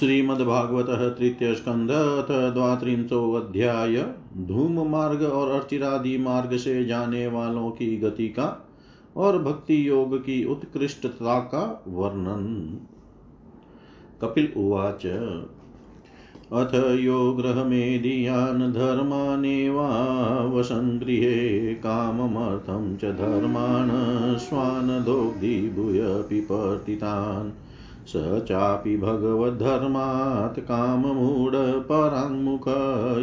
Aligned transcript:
श्रीमद्भागवत 0.00 1.18
तृतीय 1.18 1.54
स्कंद 1.54 1.90
अथ 1.90 2.54
द्वात्रिंशोऽध्याय 2.54 4.06
धूम 4.36 4.88
मार्ग 4.88 5.22
और 5.22 5.50
अर्चिरादि 5.50 6.18
मार्ग 6.18 6.56
से 6.56 6.84
जाने 6.84 7.26
वालों 7.26 7.70
की 7.70 7.96
गति 7.96 8.28
का 8.28 8.70
और 9.16 9.42
भक्ति 9.42 9.88
योग 9.88 10.18
की 10.18 10.44
उत्कृष्टता 10.44 11.38
का 11.38 11.84
वर्णन। 11.88 12.78
कपिल 14.22 14.52
उवाच। 14.56 15.06
अथ 16.52 17.00
यो 17.00 17.32
गृहमेधियान् 17.32 18.72
धर्मानेवावसन् 18.72 20.98
गृहे 20.98 21.74
काममर्थं 21.74 22.96
च 22.96 23.04
धर्मान् 23.04 24.38
स्वानदोग्धिभूय 24.38 26.00
पिपर्तितान् 26.00 27.65
स 28.06 28.44
चापि 28.48 28.96
भगवद्धर्मात् 28.96 30.60
काममूढपराङ्मुख 30.60 32.64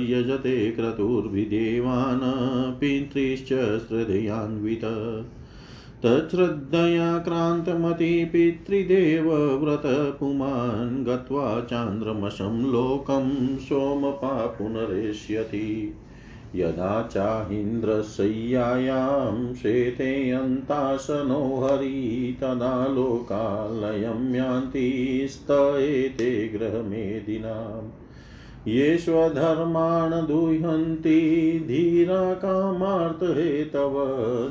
यजते 0.09 0.71
क्रतुर्विदेवान् 0.71 2.73
पितृश्च 2.73 3.87
श्रद्धयान्वित। 3.87 4.81
तच्छ्रद्धया 6.05 7.19
क्रान्तमति 7.19 8.25
पितृदेवव्रतपुमान् 8.25 11.05
गत्वा 11.05 11.61
चान्द्रमशं 11.61 12.71
लोकं 12.71 13.57
सोमपा 13.57 14.47
पुनरेष्यति 14.47 15.93
यदा 16.55 17.01
चाहीन्द्रशय्यायां 17.01 19.55
श्वेतेऽन्तासनो 19.55 21.63
हरि 21.63 22.37
तदा 22.41 22.87
लोकालयं 22.87 24.35
यान्ति 24.35 25.27
स्त 25.31 25.79
एते 25.79 26.47
ग्रहमेदिनाम् 26.47 28.03
ये 28.67 28.97
स्वधर्मान् 28.97 30.27
दुह्यन्ति, 30.27 31.63
धीरा 31.67 32.33
कामार्थहेतव 32.33 33.93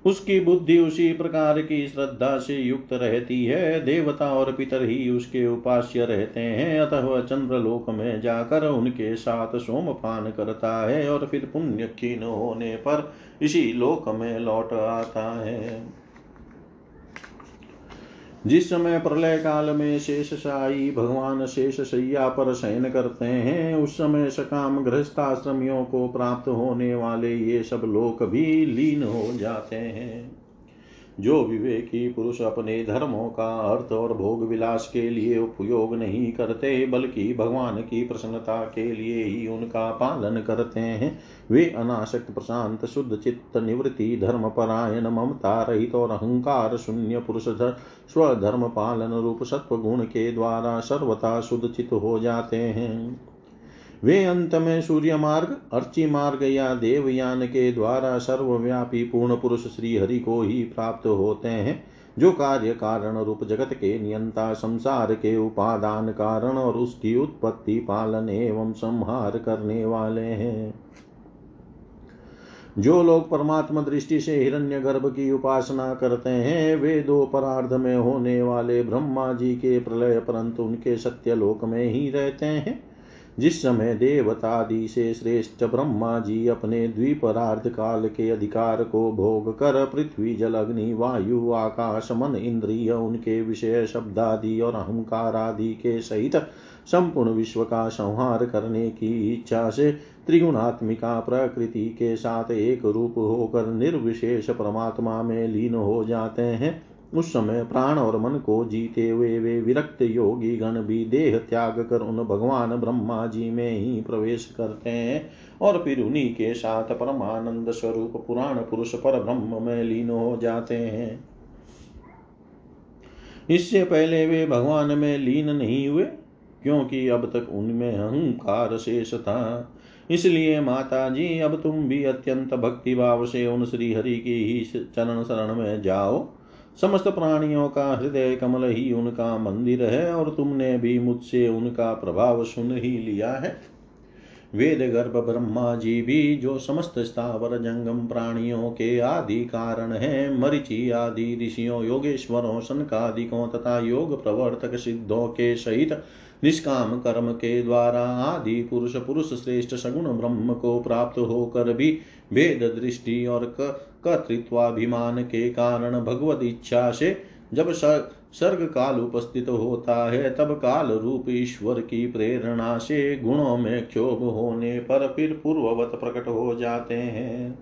उसकी 0.06 0.40
बुद्धि 0.40 0.78
उसी 0.80 1.14
प्रकार 1.14 1.62
की 1.62 1.88
श्रद्धा 1.88 2.38
से 2.38 2.56
युक्त 2.58 2.94
रहती 2.94 3.46
है। 3.46 3.86
देवता 3.86 4.34
और 4.34 4.52
पितर 4.52 4.84
ही 4.84 5.10
उसके 5.10 5.48
उपास्य 5.48 6.06
रहते 6.06 6.40
हैं। 6.40 6.80
अतः 6.80 7.00
वह 7.00 7.22
चंद्रलोक 7.22 7.90
में 7.90 8.22
जाकर 8.22 8.68
उनके 8.68 9.16
साथ 9.16 9.58
सोमपान 9.60 10.32
करता 10.32 10.88
है 10.90 11.10
और 11.10 11.28
फिर 11.32 11.50
पुण्य 11.54 11.88
क्षीण 11.88 12.24
होने 12.24 12.76
पर 12.76 13.14
इसी 13.42 13.74
लोक 13.74 14.10
में 14.10 14.40
लौट 14.40 14.74
आता 14.74 15.46
है। 15.46 15.96
जिस 18.46 18.70
समय 18.70 19.00
प्रलय 19.00 19.38
काल 19.38 19.70
में 19.70 20.00
शेष 20.00 20.34
शाही 20.34 20.92
भगवान 20.92 21.46
शेष 21.46 21.82
सैया 21.82 22.28
पर 22.28 22.54
शयन 22.54 22.90
करते 22.90 23.25
हैं, 23.25 23.75
उस 23.75 23.98
समय 23.98 24.30
सकाम 24.30 24.84
गृहस्थाश्रमियों 24.84 25.86
को 25.86 26.08
प्राप्त 26.08 26.48
होने 26.48 26.96
वाले 26.96 27.36
ये 27.36 27.64
सब 27.64 27.82
लोक 27.86 28.24
भी 28.24 28.66
लीन 28.66 29.04
हो 29.04 29.34
जाते 29.34 29.75
हैं। 29.75 30.45
जो 31.20 31.44
विवेकी 31.44 32.08
पुरुष 32.10 32.42
अपने 32.42 32.84
धर्मों 32.84 33.30
का 33.30 33.48
अर्थ 33.60 33.92
और 33.92 34.14
भोग 34.14 34.48
विलास 34.48 34.90
के 34.94 35.10
लिए 35.10 35.38
उपयोग 35.38 35.96
नहीं 35.96 36.32
करते, 36.32 36.86
बल्कि 36.86 37.34
भगवान 37.34 37.82
की 37.82 38.04
प्रसन्नता 38.04 38.64
के 38.66 38.92
लिए 38.92 39.24
ही 39.24 39.48
उनका 39.48 39.92
पालन 39.92 40.42
करते 40.42 40.80
हैं, 40.80 41.20
वे 41.52 41.66
अनासक्त, 41.70 42.32
प्रशांत, 42.32 42.86
शुद्ध 42.86 43.18
चित्त, 43.18 43.58
निवृत्ति 43.58 44.18
धर्म 44.18 44.50
परायण 44.50 45.08
ममता 45.08 45.62
रहित 45.64 45.96
और 45.96 46.12
अहंकार 46.12 46.78
शून्य 46.78 47.20
पुरुष 47.20 47.46
स्वधर्म 47.46 48.68
पालन 48.68 49.12
रूप 49.14 49.44
सत्व 49.44 49.78
गुण 49.78 50.02
के 50.02 50.32
द्वारा 50.32 50.80
सर्वथा 50.80 51.42
शुद्ध 51.42 51.70
चित्त 51.70 51.94
हो 51.94 52.20
जाते 52.20 52.58
हैं। 52.58 53.35
वे 54.06 54.26
अंत 54.26 54.56
में 54.56 54.82
सूर्य 54.82 55.16
मार्ग 55.16 55.58
अर्ची 55.74 56.06
मार्ग 56.06 56.44
या 56.44 56.76
देवयान 56.76 57.46
के 57.46 57.72
द्वारा 57.72 58.18
सर्वव्यापी 58.18 59.04
पूर्ण 59.04 59.36
पुरुष 59.36 59.64
श्री 59.64 59.98
हरि 59.98 60.20
को 60.20 60.42
ही 60.42 60.64
प्राप्त 60.64 61.08
होते 61.08 61.48
हैं, 61.48 61.84
जो 62.20 62.32
कार्य 62.32 62.74
कारण 62.74 63.18
रूप 63.18 63.44
जगत 63.44 63.70
के 63.74 64.00
नियंता 64.00 64.54
संसार 64.54 65.14
के 65.14 65.38
उपादान 65.38 66.10
कारण 66.10 66.50
और 66.50 66.74
उसकी 66.74 67.16
उत्पत्ति, 67.16 67.80
पालन 67.80 68.30
एवं 68.30 68.74
संहार 68.74 69.38
करने 69.38 69.86
वाले 69.86 70.22
हैं। 70.22 70.74
जो 72.78 73.04
लोग 73.04 73.30
परमात्मा 73.30 73.82
दृष्टि 73.82 74.20
से 74.20 74.44
हिरण्य 74.44 74.80
गर्भ 74.80 75.06
की 75.06 75.32
उपासना 75.32 75.94
करते 75.94 76.30
हैं, 76.30 76.76
वे 76.76 77.00
दो 77.00 77.26
परार्ध 77.26 77.74
में 77.74 77.96
होने 77.96 78.42
वाले 78.42 78.84
ब्रह्मा 78.84 79.34
जी 79.34 79.56
के 79.56 79.80
प्रलय 79.80 80.20
परंतु 80.20 80.64
उनके 80.64 80.98
सत्य 80.98 81.36
लोक 81.36 81.64
में 81.64 81.94
ही 81.94 82.10
रहते 82.10 82.46
हैं। 82.46 82.95
जिस 83.39 83.62
समय 83.62 83.94
देवतादि 83.94 84.88
से 84.88 85.13
श्रेष्ठ 85.13 85.63
ब्रह्मा 85.63 86.20
जी 86.20 86.48
अपने 86.48 86.88
द्विपरार्ध 86.88 87.70
काल 87.70 88.08
के 88.08 88.30
अधिकार 88.30 88.84
को 88.84 89.12
भोग 89.12 89.60
कर 89.60 89.86
पृथ्वी, 89.86 90.36
जल, 90.36 90.54
अग्नि, 90.54 90.94
वायु, 90.94 91.51
आकाश, 91.51 92.12
मन, 92.12 92.36
इंद्रिय, 92.36 92.92
उनके 92.92 93.42
विषय 93.42 93.88
शब्दादि 93.88 94.62
और 94.62 94.75
अहंकार 94.75 95.36
आदि 95.36 95.74
के 95.74 96.01
सहित 96.01 96.36
संपूर्ण 96.86 97.30
विश्व 97.30 97.63
का 97.63 97.89
संहार 97.89 98.46
करने 98.46 98.89
की 98.89 99.34
इच्छा 99.34 99.70
से 99.70 99.92
त्रिगुणात्मिका 100.27 101.20
प्रकृति 101.20 101.86
के 101.89 102.15
साथ 102.15 102.51
एक 102.51 102.86
रूप 102.86 103.13
होकर 103.18 103.68
निर्विशेष 103.68 104.50
परमात्मा 104.50 105.24
में 105.24 105.48
लीन 105.48 105.75
हो 105.75 106.04
जाते 106.04 106.42
हैं। 106.42 106.95
उस 107.14 107.34
समय 107.34 107.64
प्राण 107.64 107.98
और 107.98 108.18
मन 108.18 108.38
को 108.40 108.66
जीते 108.66 109.10
हुए 109.10 109.40
वे 109.40 109.62
विरक्त 109.62 110.02
योगी 110.02 110.58
गण 110.58 110.82
भी 110.82 111.06
देह 111.06 111.38
त्याग 111.38 111.80
कर 111.80 112.02
उन 112.02 112.18
भगवान 112.18 112.76
ब्रह्मा 112.76 113.28
जी 113.28 113.50
में 113.50 113.72
ही 113.72 114.02
प्रवेश 114.02 114.46
करते 114.58 114.90
हैं 114.90 115.30
और 115.62 115.82
फिर 115.84 116.02
उन्हीं 116.02 116.34
के 116.36 116.54
साथ 116.54 116.84
परमानंद 116.84 117.72
स्वरूप 117.72 118.24
पुराण 118.28 118.56
पुरुष 118.56 118.96
पर 118.96 119.24
ब्रह्म 119.24 119.62
में 119.64 119.84
लीन 119.84 120.10
हो 120.10 120.38
जाते 120.42 120.76
हैं। 120.76 121.24
इससे 123.50 123.84
पहले 123.84 124.26
वे 124.26 124.46
भगवान 124.48 124.98
में 124.98 125.18
लीन 125.18 125.50
नहीं 125.50 125.88
हुए, 125.88 126.04
क्योंकि 126.64 127.08
अब 127.08 127.26
तक 127.26 127.50
उनमें 127.52 127.92
अहंकार 127.94 128.78
शेष 128.78 129.14
था। 129.14 129.72
इसलिए 130.10 130.62
माता 130.62 131.10
जी 131.10 131.40
अब 131.40 131.56
तुम 131.62 131.84
भी 131.84 132.04
अत्यंत 132.04 132.54
भक्तिभाव 132.54 133.26
से 133.26 133.48
उन 133.48 133.66
श्री 133.66 133.94
हरि 133.94 134.16
की 134.18 134.44
ही 134.44 134.60
चरण 134.96 135.24
शरण 135.24 135.56
में 135.56 135.82
जाओ। 135.82 136.20
समस्त 136.82 137.08
प्राणियों 137.08 137.70
का 137.70 137.94
हृदय 137.96 138.36
कमल 138.36 138.70
ही 138.70 138.94
उनका 138.94 139.38
मंदिर 139.38 139.84
है 139.84 140.15
और 140.15 140.29
तुमने 140.29 140.77
भी 140.77 141.00
मुझसे 141.00 141.48
उनका 141.48 141.94
प्रभाव 141.94 142.44
सुन 142.44 142.72
ही 142.72 142.98
लिया 142.98 143.32
है। 143.32 143.75
वेद 144.55 144.94
गर्भ 144.94 145.17
ब्रह्मा 145.17 145.75
जी 145.75 146.01
भी, 146.01 146.36
जो 146.36 146.58
समस्त 146.60 146.94
स्थावर 147.00 147.58
जंगम 147.58 148.08
प्राणियों 148.08 148.70
के 148.70 149.00
आदि 149.00 149.46
कारण 149.46 149.91
है, 149.91 150.39
मरिचि 150.39 150.89
आदि 150.89 151.48
ऋषियों, 151.48 151.84
योगेश्वरों, 151.86 152.60
सनकादिकों 152.60 153.48
तथा 153.48 153.79
योग 153.79 154.24
प्रवर्तक 154.24 154.75
सिद्धों 154.75 155.27
के 155.27 155.55
सहित 155.55 156.03
निष्काम 156.44 157.00
कर्म 157.00 157.32
के 157.32 157.62
द्वारा 157.63 158.01
आदि 158.01 158.62
पुरुष 158.62 158.96
पुरुष 158.96 159.34
श्रेष्ठ 159.44 159.75
सगुण 159.75 160.17
ब्रह्म 160.17 160.53
को 160.53 160.79
प्राप्त 160.79 161.20
होकर 161.20 161.74
भी 161.74 162.00
भेद 162.34 162.79
दृष्टि 162.82 163.25
और 163.25 163.46
कर्तृत्वाभिमान 164.06 165.24
के 165.24 165.50
कारण 165.50 166.00
भगवत 166.02 166.40
इच्छा 166.44 166.90
से 166.92 167.16
जब 167.54 167.72
सर्ग 167.72 168.66
काल 168.66 169.00
उपस्थित 169.00 169.50
होता 169.50 170.12
है, 170.12 170.30
तब 170.30 170.54
काल 170.54 170.92
रूप 170.92 171.26
ईश्वर 171.30 171.82
की 171.82 172.06
प्रेरणा 172.08 172.78
से 172.78 173.16
गुणों 173.20 173.58
में 173.58 173.88
क्षोभ 173.88 174.24
होने 174.24 174.80
पर 174.80 175.14
फिर 175.16 175.40
पूर्ववत 175.44 175.92
प्रकट 175.96 176.28
हो 176.28 176.56
जाते 176.56 176.96
हैं। 176.96 177.60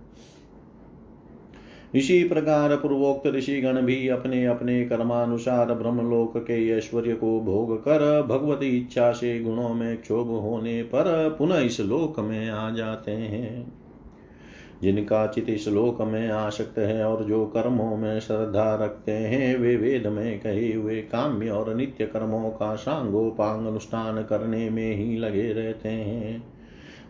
इसी 1.95 2.23
प्रकार 2.23 2.75
पूर्वोक्त 2.75 3.27
ऋषिगण 3.27 3.81
भी 3.81 4.07
अपने 4.07 4.45
अपने 4.45 4.85
कर्मानुसार 4.85 5.73
ब्रह्मलोक 5.73 6.37
के 6.37 6.69
ऐश्वर्य 6.69 7.13
को 7.13 7.39
भोग 7.39 7.77
कर 7.77 8.21
भगवती 8.21 8.69
इच्छा 8.77 9.11
से 9.11 9.39
गुणों 9.39 9.73
में 9.73 9.97
क्षोभ 9.97 10.27
होने 10.27 10.81
पर 10.83 11.35
पुनः 11.39 11.59
इस 11.59 11.79
लोक 11.79 12.19
में 12.19 12.49
आ 12.49 12.69
जाते 12.69 13.11
हैं। 13.11 13.82
जिनका 14.83 15.27
चित 15.27 15.49
इस 15.49 15.67
लोक 15.67 16.01
में 16.01 16.29
आसक्त 16.29 16.77
है 16.77 17.03
और 17.03 17.23
जो 17.23 17.45
कर्मों 17.45 17.97
में 17.97 18.19
श्रद्धा 18.19 18.75
रखते 18.75 19.11
हैं, 19.11 19.57
वे 19.57 19.75
वेद 19.75 20.07
में 20.07 20.39
कहे 20.39 20.73
हुए 20.73 20.95
काम्य 21.01 21.49
और 21.49 21.75
नित्य 21.75 22.05
कर्मों 22.05 22.49
का 22.49 22.75
सांगोपांग 22.75 23.67
अनुष्ठान 23.67 24.23
करने 24.23 24.69
में 24.69 24.95
ही 24.95 25.17
लगे 25.17 25.53
रहते 25.53 25.89
हैं। 25.89 26.43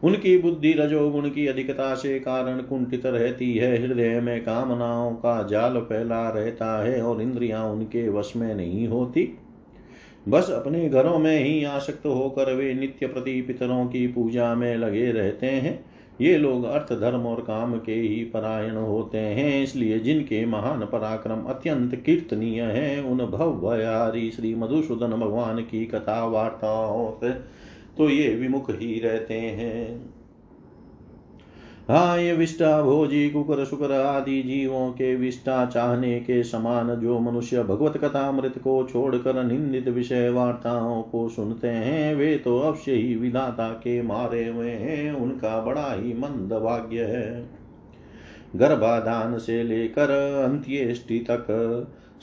उनकी 0.03 0.37
बुद्धि 0.37 0.73
रजोगुण 0.73 1.29
की 1.29 1.47
अधिकता 1.47 1.95
से 1.95 2.19
कारण 2.19 2.61
कुंठित 2.61 3.05
रहती 3.05 3.53
है। 3.53 3.81
हृदय 3.81 4.19
में 4.19 4.41
कामनाओं 4.41 5.11
का 5.11 5.43
जाल 5.43 5.77
फैला 5.77 6.29
रहता 6.29 6.83
है 6.83 7.01
और 7.01 7.21
इंद्रियाँ 7.21 7.65
उनके 7.65 8.09
वश 8.09 8.33
में 8.35 8.55
नहीं 8.55 8.87
होती। 8.87 9.37
बस 10.29 10.49
अपने 10.49 10.89
घरों 10.89 11.19
में 11.19 11.43
ही 11.43 11.63
आसक्त 11.63 12.05
होकर 12.05 12.53
वे 12.53 12.73
नित्य 12.73 13.07
प्रति 13.07 13.41
पितरों 13.41 13.85
की 13.85 14.07
पूजा 14.07 14.55
में 14.55 14.75
लगे 14.77 15.11
रहते 15.11 15.47
हैं। 15.47 15.92
ये 16.21 16.37
लोग 16.37 16.63
अर्थ, 16.63 16.93
धर्म 16.93 17.25
और 17.25 17.41
काम 17.41 17.77
के 17.77 17.93
ही 17.93 18.23
परायण 18.23 18.75
होते 18.75 19.17
हैं, 19.17 19.63
इसलिए 19.63 19.99
जिनके 19.99 20.45
महान 20.45 20.85
पराक्रम 20.85 21.43
अत्यंत 21.43 21.95
कीर्तनीय 21.95 22.61
है, 22.61 23.01
उन 23.03 23.25
भव्यारी 23.27 24.29
श्री 24.31 24.53
मधुसूदन 24.55 25.11
भगवान 25.11 25.61
की 25.61 25.85
कथा 25.85 26.23
वार्ताओं 26.25 27.11
से 27.13 27.31
तो 27.97 28.09
ये 28.09 28.33
विमुख 28.35 28.69
ही 28.71 28.99
रहते 28.99 29.33
हैं। 29.33 30.12
हाँ 31.89 32.19
ये 32.19 32.33
विष्टा 32.33 32.81
भोजी, 32.81 33.29
कुकर, 33.29 33.65
शुकर 33.65 33.91
आदि 33.91 34.43
जीवों 34.43 34.91
के 34.91 35.15
विष्टा 35.15 35.65
चाहने 35.65 36.19
के 36.19 36.43
समान 36.43 36.95
जो 36.95 37.19
मनुष्य 37.19 37.63
भगवत 37.63 37.97
कथा 37.97 38.31
मृत 38.31 38.53
को 38.57 38.87
छोड़कर 38.91 39.43
निंदित 39.43 39.87
विषय 39.87 40.29
वार्ताओं 40.29 41.03
को 41.03 41.29
सुनते 41.29 41.67
हैं, 41.67 42.15
वे 42.15 42.37
तो 42.37 42.59
अवश्य 42.59 42.91
ही 42.91 43.15
विधाता 43.15 43.69
के 43.69 44.01
मारे 44.01 44.47
हुए 44.47 44.71
हैं, 44.71 45.13
उनका 45.13 45.61
बड़ा 45.61 45.93
ही 45.93 46.13
मंद 46.13 46.53
भाग्य 46.53 47.03
है। 47.03 47.49
गर्भाधान 48.55 49.37
से 49.37 49.63
लेकर 49.63 50.09
अंत्येष्टि 50.45 51.19
तक 51.19 51.47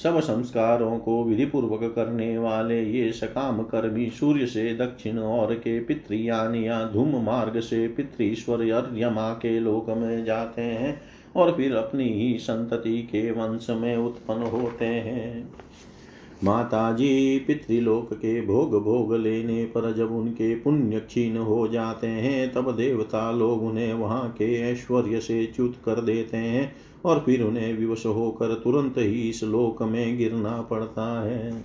सब 0.02 0.20
संस्कारों 0.20 0.98
को 0.98 1.24
विधि 1.24 1.44
पूर्वक 1.44 1.92
करने 1.94 2.38
वाले 2.38 2.82
ये 2.82 3.12
सकाम 3.12 3.62
कर्मी 3.62 4.10
सूर्य 4.10 4.46
से 4.46 4.74
दक्षिण 4.74 5.18
और 5.18 5.54
के 5.54 5.80
पितृयान 5.80 6.54
या 6.54 6.84
धूम 6.84 7.24
मार्ग 7.24 7.60
से 7.60 7.88
पितृश्वर 7.88 8.70
अर्यमा 8.70 9.32
के 9.32 9.60
लोक 9.60 9.90
में 9.90 10.24
जाते 10.24 10.62
हैं 10.62 11.02
और 11.36 11.52
फिर 11.52 11.74
अपनी 11.74 12.08
ही 12.08 12.38
संतति 12.38 13.02
के 13.02 13.30
वंश 13.30 13.66
में 13.70 13.96
उत्पन्न 13.96 14.42
होते 14.42 14.84
हैं। 14.84 15.48
माता 16.44 16.92
जी 16.92 17.38
पितृलोक 17.38 18.12
के 18.12 18.40
भोग 18.46 18.82
भोग 18.84 19.14
लेने 19.14 19.64
पर 19.64 19.92
जब 19.94 20.12
उनके 20.12 20.54
पुण्य 20.54 21.00
क्षीण 21.00 21.36
हो 21.36 21.68
जाते 21.68 22.06
हैं, 22.06 22.52
तब 22.52 22.70
देवता 22.76 23.30
लोग 23.30 23.62
उन्हें 23.62 23.92
वहाँ 23.94 24.28
के 24.28 24.54
ऐश्वर्य 24.60 25.20
से 25.20 25.44
च्युत 25.46 25.74
कर 25.84 26.00
देते 26.00 26.36
हैं 26.36 26.72
और 27.04 27.22
फिर 27.26 27.42
उन्हें 27.42 27.78
विवश 27.78 28.06
होकर 28.06 28.54
तुरंत 28.54 28.98
ही 28.98 29.28
इस 29.28 29.44
लोक 29.44 29.82
में 29.82 30.18
गिरना 30.18 30.60
पड़ता 30.62 31.22
है। 31.22 31.64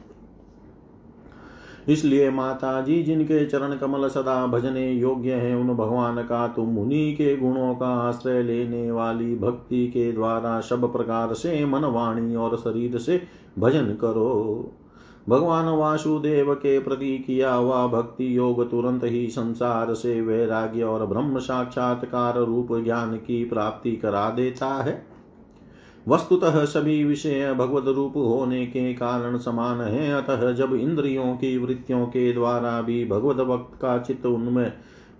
इसलिए 1.90 2.30
माता 2.30 2.82
जी 2.82 3.04
जिनके 3.04 3.46
चरण 3.46 3.76
कमल 3.78 4.08
सदा 4.08 4.46
भजने 4.48 4.92
योग्य 4.92 5.34
है, 5.34 5.56
उन 5.56 5.68
भगवान 5.68 6.24
का 6.24 6.48
तुम 6.48 6.78
उन्हीं 6.78 7.16
के 7.16 7.36
गुणों 7.38 7.76
का 7.76 7.88
आश्रय 7.88 8.44
लेने 8.44 8.92
वाली 8.92 9.36
भक्ति 9.36 9.88
के 9.88 10.12
द्वारा 10.12 10.60
सब 10.60 10.92
प्रकार 10.94 11.34
से 11.34 11.66
मन 11.66 11.86
वाणी 11.86 12.36
और 12.36 12.58
शरीर 12.58 12.98
से 12.98 13.45
भजन 13.60 13.86
करो। 13.86 14.72
भगवान 15.30 15.66
वासुदेव 15.66 16.54
के 16.54 16.80
प्रति 16.80 17.18
किया 17.18 17.54
हुआ 17.54 17.88
भक्ति 17.88 18.38
योग 18.38 18.72
तुरंत 18.72 19.04
ही 19.04 19.28
संसार 19.28 19.94
से 19.94 20.22
वैराग्य 20.22 20.84
और 20.84 21.06
ब्रह्म 21.06 21.40
साक्षात्कार 21.40 22.38
रूप 22.38 22.68
ज्ञान 22.84 23.16
की 23.16 23.46
प्राप्ति 23.46 23.92
करा 23.92 24.30
देता 24.30 24.68
है। 24.68 25.08
वस्तुतः 26.08 26.66
सभी 26.66 27.04
विषय 27.04 27.54
भगवत 27.54 27.86
रूप 27.88 28.14
होने 28.16 28.66
के 28.66 28.94
कारण 28.94 29.38
समान 29.38 29.82
है। 29.82 30.14
अतः 30.14 30.52
जब 30.52 30.74
इंद्रियों 30.74 31.36
की 31.36 31.58
वृत्तियों 31.58 32.06
के 32.06 32.34
द्वारा 32.34 32.82
भी 32.82 33.06
भगवत 33.06 33.36
भक्त 33.36 33.82
का 33.82 33.98
चित्त 33.98 34.26
उनमें 34.26 34.74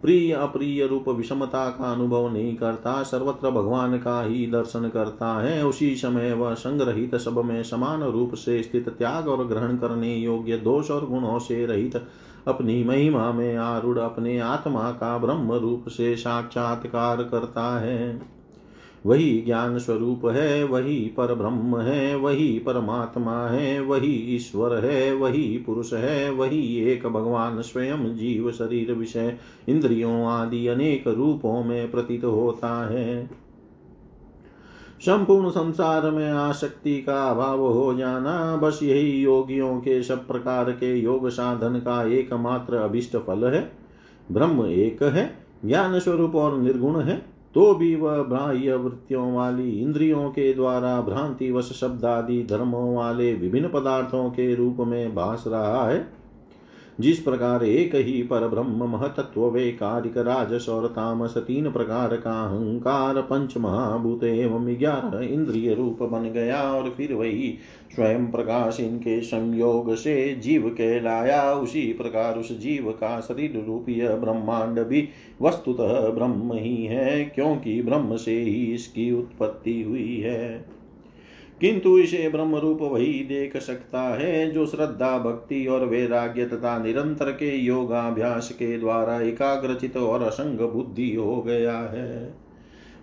प्रिय 0.06 0.34
अप्रिय 0.34 0.86
रूप 0.88 1.10
विषमता 1.10 1.70
का 1.70 1.92
अनुभव 1.92 2.34
नहीं 2.34 2.56
करता, 2.56 3.04
सर्वत्र 3.04 3.50
भगवान 3.50 3.98
का 3.98 4.22
ही 4.22 4.46
दर्शन 4.48 4.90
करता 4.90 5.42
है। 5.42 5.66
उसी 5.66 5.96
समय 5.96 6.34
वह 6.34 6.54
संग्रहित 6.54 7.16
सब 7.16 7.40
में 7.40 7.64
समान 7.64 8.04
रूप 8.04 8.34
से 8.34 8.64
स्थित 8.64 8.90
त्याग 8.90 9.28
और 9.28 9.46
ग्रहण 9.48 9.78
करने 9.78 10.16
योग्य 10.16 10.58
दोष 10.58 10.92
और 10.92 11.06
गुणों 11.06 11.40
से 11.40 11.66
रहित 11.66 12.06
अपनी 12.48 12.84
महिमा 12.84 13.32
में 13.32 13.56
आरूढ़ 13.58 14.00
अपने 14.00 14.40
आत्मा 14.40 14.92
का 14.92 15.18
ब्रह्म 15.18 15.54
रूप 15.54 15.86
से 15.88 16.16
साक्षात्कार 16.16 17.24
करता 17.24 17.80
है। 17.80 18.35
वही 19.06 19.42
ज्ञान 19.42 19.78
स्वरूप 19.78 20.26
है, 20.26 20.64
वही 20.64 21.14
पर 21.18 21.36
ब्रह्म 21.36 21.78
है, 21.78 22.16
वही 22.16 22.60
परमात्मा 22.60 23.48
है, 23.48 23.82
वही 23.82 24.14
ईश्वर 24.14 24.86
है, 24.86 25.16
वही 25.16 25.64
पुरुष 25.66 25.94
है, 25.94 26.32
वही 26.32 26.78
एक 26.78 27.08
भगवान 27.08 27.62
स्वयं 27.62 28.16
जीव 28.16 28.52
शरीर 28.52 28.94
विषय, 28.94 29.38
इंद्रियों 29.70 30.26
आदि 30.26 30.68
अनेक 30.68 31.08
रूपों 31.08 31.64
में 31.64 31.92
प्रतीत 31.92 32.26
होता 32.26 32.90
है। 32.90 33.30
संपूर्ण 35.02 35.50
संसार 35.50 36.12
में 36.12 36.32
आसक्ति 36.32 37.02
का 37.02 37.32
अभाव 37.32 37.60
हो 37.60 37.94
जाना, 37.94 38.56
बस 38.56 38.80
यही 38.84 39.22
योगियों 39.22 39.78
के 39.78 40.04
सब 40.04 40.28
प्रकार 40.28 40.72
के 40.72 41.00
योग 41.00 41.30
साधन 41.30 41.80
का 41.80 42.08
एकमात्र 42.08 42.76
अभिष्ट 42.76 43.18
फल 43.18 43.46
है। 43.46 43.72
ब्रह्म 44.32 44.66
एक 44.66 45.04
है 45.04 45.38
ज्ञान 45.66 46.00
स्वरूप 46.00 46.36
और 46.36 46.58
निर्गुण 46.58 47.02
है। 47.02 47.35
तो 47.56 47.74
भी 47.76 47.96
वह 47.96 48.24
बाह्य 48.24 48.76
वृत्तियों 48.76 49.34
वाली 49.34 49.70
इंद्रियों 49.82 50.30
के 50.30 50.54
द्वारा 50.54 51.02
भ्रांतिवश 51.02 51.70
शब्द 51.80 52.06
आदि 52.06 52.44
धर्मों 52.44 52.96
वाले 52.96 53.34
विभिन्न 53.34 53.70
पदार्थों 53.70 54.30
के 54.30 54.56
रूप 54.56 54.78
में 54.80 55.16
भास 55.16 55.44
रहा 55.48 55.86
है। 55.88 56.25
जिस 57.00 57.20
प्रकार 57.20 57.64
एक 57.64 57.96
ही 57.96 58.22
पर 58.24 58.48
ब्रह्म 58.48 58.90
महतत्व 58.90 59.46
वे 59.46 59.72
कारिक 59.72 60.18
राजस 60.18 60.66
और 60.70 60.88
तामस 60.88 61.38
तीन 61.38 61.72
प्रकार 61.72 62.16
का 62.18 62.44
अहंकार 62.44 63.22
पंच 63.22 63.58
महाभूत 63.58 64.24
एवं 64.24 64.68
ग्यारह 64.80 65.26
इंद्रिय 65.26 65.74
रूप 65.74 66.04
बन 66.04 66.30
गया 66.30 66.62
और 66.62 66.90
फिर 66.90 67.14
वही 67.14 67.58
स्वयं 67.96 68.28
प्रकाश 68.28 68.80
इनके 68.80 69.22
संयोग 69.22 69.96
से 69.96 70.36
जीव 70.36 70.70
कहलाया 70.70 71.54
उसी 71.54 71.82
प्रकार 71.94 72.38
उस 72.38 72.60
जीव 72.60 72.92
का 72.92 73.20
शरीर 73.20 73.64
रूपीय 73.68 74.08
ब्रह्मांड 74.08 74.80
भी 74.80 75.08
वस्तुतः 75.42 76.10
ब्रह्म 76.10 76.54
ही 76.54 76.86
है, 76.86 77.26
क्योंकि 77.26 77.82
ब्रह्म 77.82 78.18
से 78.18 78.40
ही 78.42 78.66
इसकी 78.74 79.12
उत्पत्ति 79.12 79.82
हुई 79.84 80.18
है। 80.18 80.75
किंतु 81.66 81.98
इसे 81.98 82.30
ब्रह्म 82.30 82.56
रूप 82.56 82.82
वही 82.82 83.14
देख 83.14 83.58
सकता 83.58 84.02
है, 84.02 84.52
जो 84.52 84.66
श्रद्धा, 84.66 85.18
भक्ति 85.18 85.66
और 85.66 85.86
वैराग्य 85.86 86.46
तथा 86.46 86.84
निरंतर 86.84 87.32
के 87.32 87.58
योगाभ्यास 87.58 88.50
के 88.52 88.78
द्वारा 88.78 89.22
एकाग्रचित 89.22 89.98
और 89.98 90.22
असंग 90.22 90.60
बुद्धि 90.60 91.16
हो 91.16 91.42
गया 91.42 91.78
है। 91.78 92.34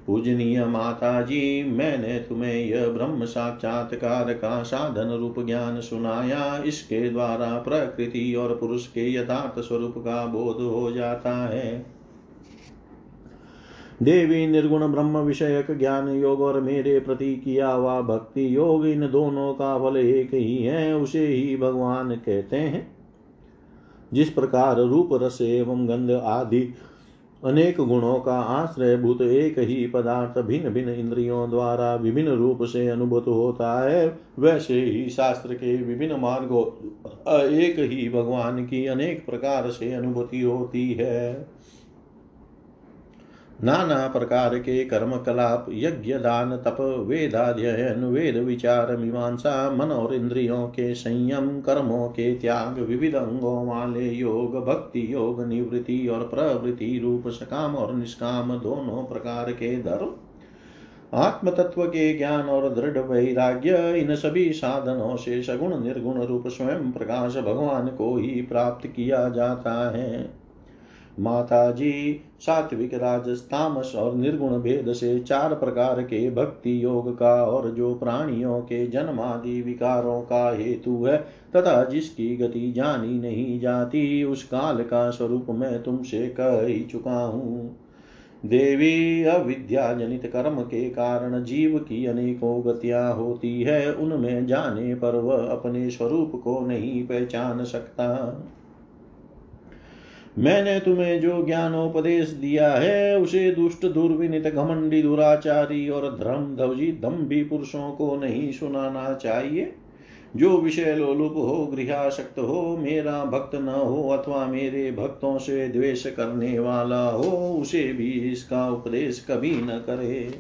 पूजनीय 0.06 0.64
माता 0.64 1.22
जी 1.22 1.64
मैंने 1.72 2.18
तुम्हें 2.18 2.66
यह 2.66 2.88
ब्रह्म 2.88 3.24
साक्षात्कार 3.24 4.32
का 4.32 4.62
साधन 4.62 5.10
रूप 5.10 5.46
ज्ञान 5.46 5.80
सुनाया। 5.80 6.62
इसके 6.66 7.10
द्वारा 7.10 7.58
प्रकृति 7.58 8.34
और 8.34 8.56
पुरुष 8.56 8.86
के 8.86 9.14
यथार्थ 9.14 9.60
स्वरूप 9.60 9.94
का 9.98 10.26
बोध 10.26 10.62
हो 10.62 10.92
जाता 10.92 11.48
है। 11.48 12.01
देवी 14.02 14.46
निर्गुण 14.46 14.92
ब्रह्म 14.92 15.18
विषयक 15.18 15.78
ज्ञान 15.78 16.08
योग 16.08 16.40
और 16.40 16.60
मेरे 16.60 17.00
प्रति 17.00 17.36
किया 17.36 17.68
हुआ 17.68 18.00
भक्ति 18.00 18.56
योग 18.56 18.86
इन 18.86 19.00
दोनों 19.00 19.54
का 19.54 19.78
फल 19.78 19.96
एक 19.96 20.34
ही 20.34 20.56
है, 20.56 20.96
उसे 20.96 21.26
ही 21.26 21.56
भगवान 21.56 22.10
कहते 22.10 22.56
हैं। 22.56 22.96
जिस 24.12 24.30
प्रकार 24.30 24.76
रूप, 24.76 25.08
रस 25.12 25.38
एवं 25.40 25.88
गंध 25.88 26.10
आदि 26.10 26.74
अनेक 27.44 27.76
गुणों 27.80 28.18
का 28.20 28.34
आश्रय 28.34 28.96
भूत 28.96 29.22
एक 29.22 29.58
ही 29.58 29.86
पदार्थ 29.86 30.46
भिन्न 30.46 30.70
भिन्न 30.70 30.88
इंद्रियों 30.88 31.50
द्वारा 31.50 31.94
विभिन्न 31.94 32.28
रूप 32.28 32.62
से 32.62 32.88
अनुभूत 32.88 33.24
होता 33.28 33.90
है, 33.90 34.18
वैसे 34.38 34.74
ही 34.74 35.08
शास्त्र 35.10 35.54
के 35.54 35.76
विभिन्न 35.76 36.20
मार्गों 36.20 36.64
एक 37.48 37.76
ही 37.78 38.08
भगवान 38.08 38.64
की 38.66 38.86
अनेक 38.86 39.26
प्रकार 39.26 39.70
से 39.70 39.92
अनुभूति 39.92 40.40
होती 40.40 40.92
है। 40.92 41.46
नाना 43.64 44.08
प्रकार 44.08 44.58
के 44.58 44.84
कर्म 44.84 45.16
कलाप, 45.16 45.66
यज्ञ, 45.70 46.12
दान, 46.12 46.56
तप, 46.56 46.76
वेदाध्ययन, 46.80 48.04
वेद 48.04 48.36
विचार, 48.36 48.96
मीमांसा, 48.96 49.70
मन 49.70 49.90
और 49.90 50.14
इंद्रियों 50.14 50.66
के 50.66 50.94
संयम, 50.94 51.60
कर्मों 51.60 52.08
के 52.08 52.34
त्याग, 52.34 52.78
विविध 52.78 53.14
अंगों 53.14 53.66
वाले 53.66 54.10
योग, 54.10 54.66
भक्ति 54.66 55.14
योग, 55.14 55.46
निवृत्ति 55.46 56.08
और 56.08 56.20
प्रवृत्ति 56.20 57.00
रूप, 57.02 57.28
सकाम 57.28 57.74
और 57.76 57.94
निष्काम 57.94 58.58
दोनों 58.58 59.04
प्रकार 59.04 59.52
के 59.52 59.82
धर्म। 59.82 60.10
आत्म 61.14 61.50
तत्व 61.50 61.84
के 61.84 62.18
ज्ञान 62.18 62.40
और 62.40 62.74
दृढ़ 62.74 62.98
वैराग्य, 62.98 63.98
इन 63.98 64.14
सभी 64.14 64.52
साधनों 64.52 65.16
से 65.16 65.42
सगुण 65.42 65.84
निर्गुण 65.84 66.22
रूप 66.22 66.48
स्वयं 66.48 66.92
प्रकाश 66.92 67.36
भगवान 67.36 67.88
को 67.88 68.16
ही 68.16 68.42
प्राप्त 68.42 68.86
किया 68.86 69.28
जाता 69.28 69.90
है। 69.90 70.41
माता 71.20 71.70
जी 71.70 72.20
सात्विक 72.40 72.94
राजस्तामस 72.94 73.92
और 73.96 74.14
निर्गुण 74.14 74.50
भेद 74.50 74.92
से 74.92 75.20
चार 75.20 75.54
प्रकार 75.54 76.02
के 76.02 76.30
भक्ति 76.30 76.84
योग 76.84 77.18
का 77.18 77.44
और 77.44 77.70
जो 77.70 77.94
प्राणियों 77.94 78.60
के 78.60 78.86
जन्मादि 78.86 79.62
विकारों 79.62 80.22
का 80.22 80.56
हेतु 80.56 81.04
है, 81.04 81.16
तथा 81.56 81.84
जिसकी 81.84 82.36
गति 82.36 82.72
जानी 82.72 83.18
नहीं 83.18 83.60
जाती, 83.60 84.24
उस 84.24 84.42
काल 84.42 84.82
का 84.82 85.10
स्वरूप 85.10 85.46
मैं 85.50 85.82
तुमसे 85.82 86.28
कह 86.40 86.66
ही 86.66 86.84
चुका 86.84 87.24
हूँ। 87.24 87.76
देवी, 88.46 89.24
अविद्या 89.24 89.94
जनित 89.94 90.26
कर्म 90.26 90.60
के 90.60 90.90
कारण 90.90 91.44
जीव 91.44 91.78
की 91.78 92.06
अनेकों 92.06 92.66
गतियाँ 92.66 93.14
होती 93.14 93.62
है, 93.62 93.94
उनमें 93.94 94.46
जाने 94.46 94.94
पर 94.94 95.16
वह 95.16 95.46
अपने 95.46 95.90
स्वरूप 95.90 96.40
को 96.44 96.66
नहीं 96.66 97.06
पहचान 97.06 97.64
सकता। 97.64 98.38
मैंने 100.38 100.80
तुम्हें 100.80 101.20
जो 101.20 101.44
ज्ञानोपदेश 101.46 102.28
दिया 102.28 102.72
है, 102.72 103.18
उसे 103.18 103.50
दुष्ट, 103.50 103.86
दुर्विनित, 103.86 104.46
घमंडी, 104.46 105.02
दुराचारी 105.02 105.88
और 105.88 106.18
धर्म 106.18 106.56
ध्वजी 106.56 106.86
दम्भी 106.86 107.44
पुरुषों 107.44 107.92
को 107.92 108.16
नहीं 108.16 108.52
सुनाना 108.52 109.14
चाहिए। 109.14 109.72
जो 110.36 110.58
विषय 110.58 110.94
लोलुप 110.94 111.32
हो, 111.32 111.66
गृहाशक्त 111.66 112.38
हो, 112.38 112.76
मेरा 112.76 113.24
भक्त 113.24 113.54
न 113.54 113.68
हो 113.68 114.08
अथवा 114.08 114.46
मेरे 114.46 114.92
भक्तों 114.92 115.38
से 115.38 115.68
द्वेष 115.68 116.06
करने 116.06 116.58
वाला 116.58 117.08
हो, 117.08 117.58
उसे 117.60 117.92
भी 117.92 118.10
इसका 118.10 118.70
उपदेश 118.70 119.26
कभी 119.30 119.50
न 119.50 119.84
करे। 119.86 120.34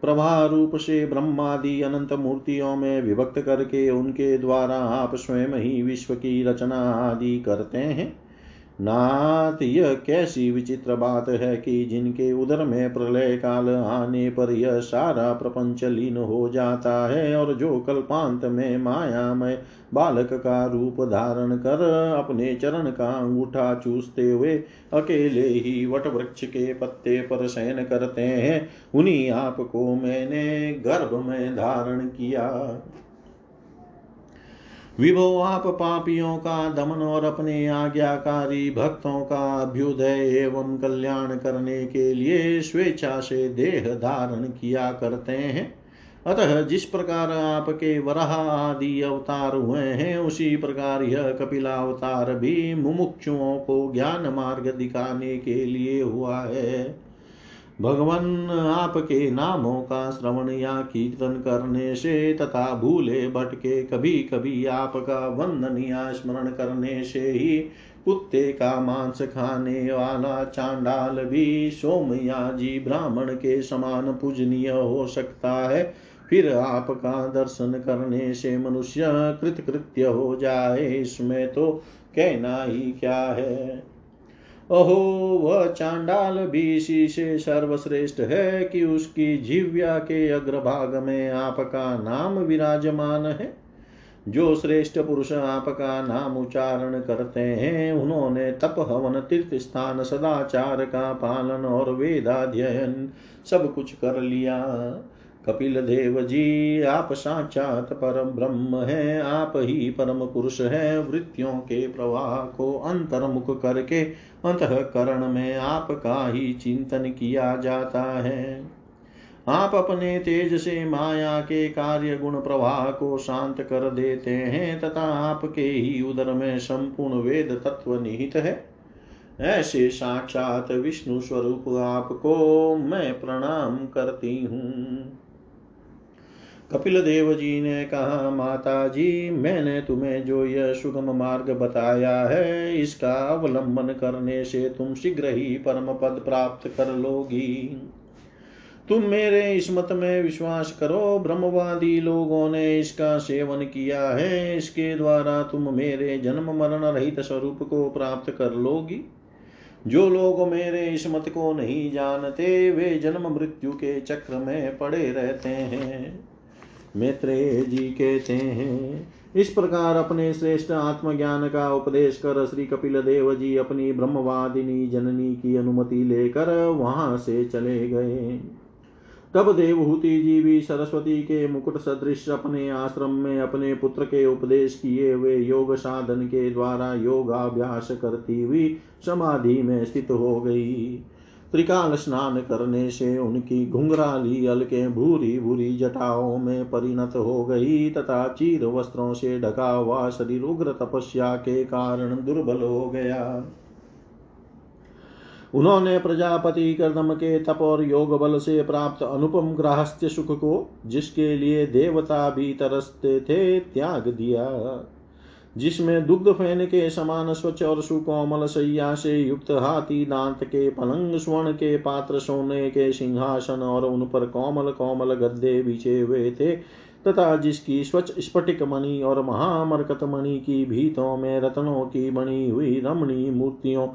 प्रभा 0.00 0.46
रूप 0.46 0.76
से 0.76 1.06
ब्रह्मादि 1.06 1.82
अनंत 1.82 2.12
मूर्तियों 2.12 2.76
में 2.76 3.02
विभक्त 3.02 3.40
करके 3.40 3.90
उनके 3.90 4.38
द्वारा 4.38 4.76
आप 4.76 5.14
स्वयं 5.14 5.48
ही 5.48 5.82
विश्व 5.82 6.14
की 6.14 6.42
रचना 6.44 6.90
आदि 6.90 7.40
करते 7.40 7.78
हैं। 7.78 8.21
नाथ, 8.80 9.62
यह 9.62 9.94
कैसी 10.06 10.50
विचित्र 10.50 10.94
बात 10.96 11.28
है 11.28 11.56
कि 11.56 11.84
जिनके 11.84 12.32
उदर 12.32 12.64
में 12.64 12.92
प्रलय 12.92 13.36
काल 13.36 13.68
आने 13.68 14.28
पर 14.30 14.52
यह 14.52 14.78
सारा 14.80 15.32
प्रपंच 15.32 15.84
लीन 15.84 16.16
हो 16.16 16.48
जाता 16.48 16.94
है 17.08 17.36
और 17.36 17.52
जो 17.54 17.78
कल्पांत 17.80 18.44
में 18.44 18.76
मायामय 18.78 19.62
बालक 19.94 20.32
का 20.32 20.64
रूप 20.66 21.00
धारण 21.00 21.56
कर 21.56 21.82
अपने 22.18 22.54
चरण 22.54 22.90
का 22.90 23.10
अंगूठा 23.10 23.74
चूसते 23.74 24.30
हुए 24.30 24.56
अकेले 24.92 25.48
ही 25.48 25.86
वट 25.86 26.06
वृक्ष 26.06 26.44
के 26.44 26.72
पत्ते 26.74 27.20
पर 27.20 27.46
शयन 27.48 27.84
करते 27.84 28.22
हैं, 28.22 28.68
उन्हीं 28.94 29.30
आपको 29.30 29.94
मैंने 29.94 30.72
गर्भ 30.86 31.14
में 31.28 31.56
धारण 31.56 32.06
किया। 32.08 32.48
विभो 35.02 35.38
आप 35.38 35.66
पापियों 35.66 36.36
का 36.36 36.72
दमन 36.72 37.02
और 37.02 37.24
अपने 37.24 37.66
आज्ञाकारी 37.66 38.70
भक्तों 38.70 39.24
का 39.24 39.62
अभ्युदय 39.62 40.38
एवं 40.38 40.78
कल्याण 40.78 41.26
करने 41.26 41.86
के 41.86 42.14
लिए 42.14 42.60
स्वेच्छा 42.60 43.20
से 43.20 43.48
देह 43.48 43.94
धारण 43.94 44.44
किया 44.44 44.92
करते 44.92 45.32
हैं। 45.32 45.74
अतः 46.26 46.62
जिस 46.62 46.84
प्रकार 46.84 47.30
आपके 47.30 47.98
वराह 47.98 48.32
आदि 48.42 49.02
अवतार 49.02 49.56
हुए 49.56 49.80
हैं, 49.80 50.18
उसी 50.18 50.56
प्रकार 50.56 51.02
यह 51.02 51.32
कपिलावतार 51.32 52.34
भी 52.34 52.74
मुमुक्षुओं 52.74 53.58
को 53.58 53.92
ज्ञान 53.94 54.28
मार्ग 54.28 54.74
दिखाने 54.74 55.36
के 55.36 55.64
लिए 55.64 56.02
हुआ 56.02 56.40
है। 56.40 57.11
भगवान 57.82 58.50
आपके 58.50 59.30
नामों 59.30 59.82
का 59.82 60.10
श्रवण 60.10 60.50
या 60.50 60.80
कीर्तन 60.80 61.34
करने 61.34 61.94
से 61.94 62.34
तथा 62.34 62.74
भूले 62.74 63.28
भटके 63.28 63.82
कभी 63.82 64.18
कभी 64.18 64.66
आपका 64.66 65.26
वंदन 65.28 65.78
या 65.78 66.12
स्मरण 66.12 66.46
करने 66.46 67.04
से 67.04 67.30
ही 67.30 67.58
कुत्ते 68.04 68.52
का 68.52 68.80
मांस 68.80 69.22
खाने 69.22 69.92
वाला 69.92 70.44
चांडाल 70.44 71.24
भी 71.24 71.70
सोमया 71.70 72.52
जी 72.52 72.78
ब्राह्मण 72.78 73.34
के 73.34 73.62
समान 73.62 74.12
पूजनीय 74.12 74.70
हो 74.70 75.06
सकता 75.06 75.52
है। 75.68 75.94
फिर 76.30 76.52
आपका 76.52 77.26
दर्शन 77.26 77.72
करने 77.72 78.34
से 78.34 78.58
मनुष्य 78.58 79.02
कृतकृत्य 79.40 80.02
हो 80.02 80.36
जाए। 80.36 80.86
इसमें 80.86 81.52
तो 81.52 81.72
कहना 82.14 82.62
ही 82.62 82.92
क्या 82.92 83.22
है? 83.22 83.91
अहो 84.70 84.94
वह 85.42 85.66
चांडाल 85.66 86.46
भी 86.46 86.76
इसी 86.76 87.08
से 87.08 87.38
सर्वश्रेष्ठ 87.38 88.20
है 88.20 88.64
कि 88.64 88.84
उसकी 88.84 89.36
जीव्या 89.36 89.98
के 89.98 90.28
अग्रभाग 90.28 90.94
में 90.96 91.30
आपका 91.30 91.98
नाम 91.98 92.38
विराजमान 92.38 93.26
है। 93.26 93.62
जो 94.28 94.54
श्रेष्ठ 94.54 94.98
पुरुष 94.98 95.32
आपका 95.32 96.02
नाम 96.02 96.36
उच्चारण 96.36 97.00
करते 97.00 97.40
हैं, 97.40 97.92
उन्होंने 97.92 98.52
तप 98.52 98.74
हवन 98.78 99.20
तीर्थ 99.20 99.54
स्थान, 99.54 100.02
सदाचार 100.02 100.84
का 100.84 101.12
पालन 101.12 101.64
और 101.64 101.90
वेदाध्ययन 101.90 103.12
सब 103.46 103.74
कुछ 103.74 103.92
कर 103.92 104.20
लिया। 104.20 104.58
कपिल 105.46 105.80
देव 105.80 106.20
जी, 106.20 106.82
आप 106.82 107.12
साक्षात 107.12 107.92
परम 107.92 108.30
ब्रह्म 108.30 108.76
है, 108.76 109.20
आप 109.22 109.52
ही 109.56 109.90
परम 109.90 110.26
पुरुष 110.26 110.60
है। 110.60 110.98
वृत्तियों 110.98 111.52
के 111.52 111.88
प्रवाह 111.88 112.36
को 112.36 112.78
अंतर्मुख 112.78 113.62
करके, 113.62 114.04
अंतकरण 114.44 115.28
में 115.28 115.56
आपका 115.56 116.32
ही 116.32 116.52
चिंतन 116.52 117.10
किया 117.10 117.56
जाता 117.56 118.02
है। 118.02 118.64
आप 119.48 119.74
अपने 119.74 120.18
तेज 120.18 120.60
से 120.60 120.84
माया 120.84 121.40
के 121.40 121.68
कार्य 121.68 122.16
गुण 122.16 122.34
प्रवाह 122.34 122.90
को 122.90 123.18
शांत 123.18 123.60
कर 123.60 123.90
देते 123.90 124.30
हैं, 124.30 124.80
तथा 124.80 125.14
आपके 125.30 125.62
ही 125.62 126.02
उदर 126.02 126.32
में 126.32 126.58
संपूर्ण 126.58 127.14
वेद 127.14 127.60
तत्व 127.64 128.02
निहित 128.02 128.36
है। 128.36 128.64
ऐसे 129.40 129.90
साक्षात 129.90 130.70
विष्णु 130.70 131.20
स्वरूप 131.20 131.68
आपको 131.68 132.36
मैं 132.76 133.20
प्रणाम 133.20 133.76
करती 133.76 134.44
हूँ। 134.44 135.21
कपिल 136.72 137.00
देव 137.02 137.32
जी 137.34 137.60
ने 137.60 137.84
कहा 137.84 138.30
माता 138.30 138.88
जी 138.88 139.30
मैंने 139.30 139.80
तुम्हें 139.80 140.24
जो 140.24 140.44
यह 140.46 140.72
सुगम 140.72 141.10
मार्ग 141.16 141.50
बताया 141.50 142.20
है, 142.20 142.76
इसका 142.78 143.12
अवलंबन 143.12 143.92
करने 143.92 144.44
से 144.44 144.68
तुम 144.68 144.94
शीघ्र 144.94 145.28
ही 145.28 145.54
परम 145.58 145.92
पद 145.92 146.22
प्राप्त 146.24 146.68
कर 146.76 146.94
लोगी। 146.96 147.80
तुम 148.88 149.02
मेरे 149.02 149.52
इस 149.54 149.70
मत 149.70 149.88
में 149.92 150.22
विश्वास 150.22 150.76
करो, 150.80 151.18
ब्रह्मवादी 151.18 152.00
लोगों 152.00 152.50
ने 152.50 152.80
इसका 152.80 153.18
सेवन 153.18 153.64
किया 153.64 154.08
है, 154.10 154.56
इसके 154.56 154.94
द्वारा 154.94 155.42
तुम 155.42 155.74
मेरे 155.74 156.18
जन्म 156.18 156.50
मरण 156.50 156.84
रहित 156.84 157.20
स्वरूप 157.20 157.62
को 157.62 157.88
प्राप्त 157.90 158.30
कर 158.30 158.54
लोगी। 158.54 159.00
जो 159.86 160.08
लोग 160.08 160.48
मेरे 160.48 160.86
इस 160.86 161.06
मत 161.06 161.28
को 161.28 161.52
नहीं 161.52 161.92
जानते, 161.92 162.70
वे 162.70 162.94
जन्म 162.98 163.34
मृत्यु 163.34 163.72
के 163.72 164.00
चक्र 164.00 164.34
में 164.36 164.78
पड़े 164.78 165.12
रहते 165.12 165.48
हैं। 165.48 166.31
मैत्रेय 166.96 167.62
जी 167.62 167.88
कहते 167.90 168.32
हैं, 168.32 169.08
इस 169.36 169.48
प्रकार 169.48 169.96
अपने 169.96 170.32
श्रेष्ठ 170.32 170.70
आत्मज्ञान 170.70 171.48
का 171.48 171.72
उपदेश 171.74 172.16
कर 172.16 172.46
श्री 172.46 172.66
कपिल 172.66 173.00
देव 173.02 173.34
जी 173.34 173.56
अपनी 173.56 173.92
ब्रह्मवादिनी 173.92 174.86
जननी 174.86 175.34
की 175.34 175.56
अनुमति 175.56 176.02
लेकर 176.04 176.54
वहाँ 176.68 177.16
से 177.16 177.44
चले 177.44 177.88
गए। 177.88 178.40
तब 179.34 179.52
देवहूति 179.56 180.22
जी 180.22 180.40
भी 180.42 180.60
सरस्वती 180.60 181.22
के 181.22 181.46
मुकुट 181.48 181.78
सदृश 181.78 182.28
अपने 182.28 182.68
आश्रम 182.70 183.10
में 183.10 183.40
अपने 183.40 183.74
पुत्र 183.74 184.04
के 184.04 184.24
उपदेश 184.26 184.74
किए 184.74 185.12
हुए 185.12 185.36
योग 185.36 185.74
साधन 185.76 186.26
के 186.26 186.50
द्वारा 186.50 186.92
योगाभ्यास 186.94 187.88
करती 188.02 188.42
हुई 188.42 188.76
समाधि 189.06 189.62
में 189.62 189.84
स्थित 189.84 190.10
हो 190.10 190.40
गई। 190.40 191.04
त्रिकाल 191.52 191.94
स्नान 191.94 192.40
करने 192.40 192.90
से 192.90 193.18
उनकी 193.18 193.66
घुंघराली, 193.66 194.46
अलके 194.46 194.88
भूरी 194.88 195.40
भूरी 195.40 195.76
जटाओं 195.76 196.38
में 196.38 196.70
परिणत 196.70 197.12
हो 197.16 197.44
गई 197.44 197.90
तथा 197.90 198.28
चीर 198.28 198.64
वस्त्रों 198.64 199.14
से 199.14 199.40
ढका 199.40 199.70
हुआ 199.70 200.10
शरीर 200.10 200.42
उग्र 200.42 200.72
तपस्या 200.72 201.36
के 201.36 201.64
कारण 201.64 202.16
दुर्बल 202.16 202.62
हो 202.62 202.90
गया। 202.90 203.44
उन्होंने 205.54 205.98
प्रजापति 205.98 206.74
कर्दम 206.74 207.14
के 207.14 207.38
तप 207.38 207.58
और 207.60 207.82
योग 207.84 208.18
बल 208.18 208.38
से 208.38 208.62
प्राप्त 208.62 209.02
अनुपम 209.02 209.54
ग्राहस्थ्य 209.54 210.08
सुख 210.08 210.30
को, 210.30 210.70
जिसके 210.86 211.36
लिए 211.36 211.66
देवता 211.66 212.30
भी 212.30 212.54
तरसते 212.54 213.20
थे, 213.20 213.60
त्याग 213.60 214.08
दिया। 214.08 214.44
जिसमें 215.56 216.06
दुग्ध 216.06 216.32
फ़ैन 216.32 216.64
के 216.66 216.88
समान 216.90 217.32
स्वच्छ 217.34 217.62
और 217.62 217.82
सुकोमल 217.82 218.46
सैया 218.46 218.94
से 218.94 219.18
युक्त 219.18 219.50
हाथी, 219.50 220.04
दांत 220.06 220.44
के 220.44 220.68
पलंग, 220.70 221.18
स्वर्ण 221.18 221.52
के 221.52 221.76
पात्र, 221.76 222.18
सोने 222.18 222.70
के 222.70 222.92
सिंहासन 222.92 223.62
और 223.62 223.84
उन 223.84 224.06
पर 224.06 224.26
कोमल 224.26 224.70
कोमल 224.70 225.14
गद्दे 225.14 225.62
बिछे 225.62 226.00
हुए 226.00 226.30
थे, 226.30 226.56
तथा 227.08 227.36
जिसकी 227.36 227.84
स्वच्छ 227.84 228.12
स्फटिक 228.18 228.62
मणि 228.62 229.02
और 229.02 229.22
महामरकत 229.22 230.04
मणि 230.04 230.38
की 230.38 230.64
भीतों 230.64 231.16
में 231.16 231.40
रत्नों 231.40 231.84
की 231.84 232.10
बनी 232.10 232.50
हुई 232.50 232.80
रमणी 232.80 233.30
मूर्तियों 233.30 233.88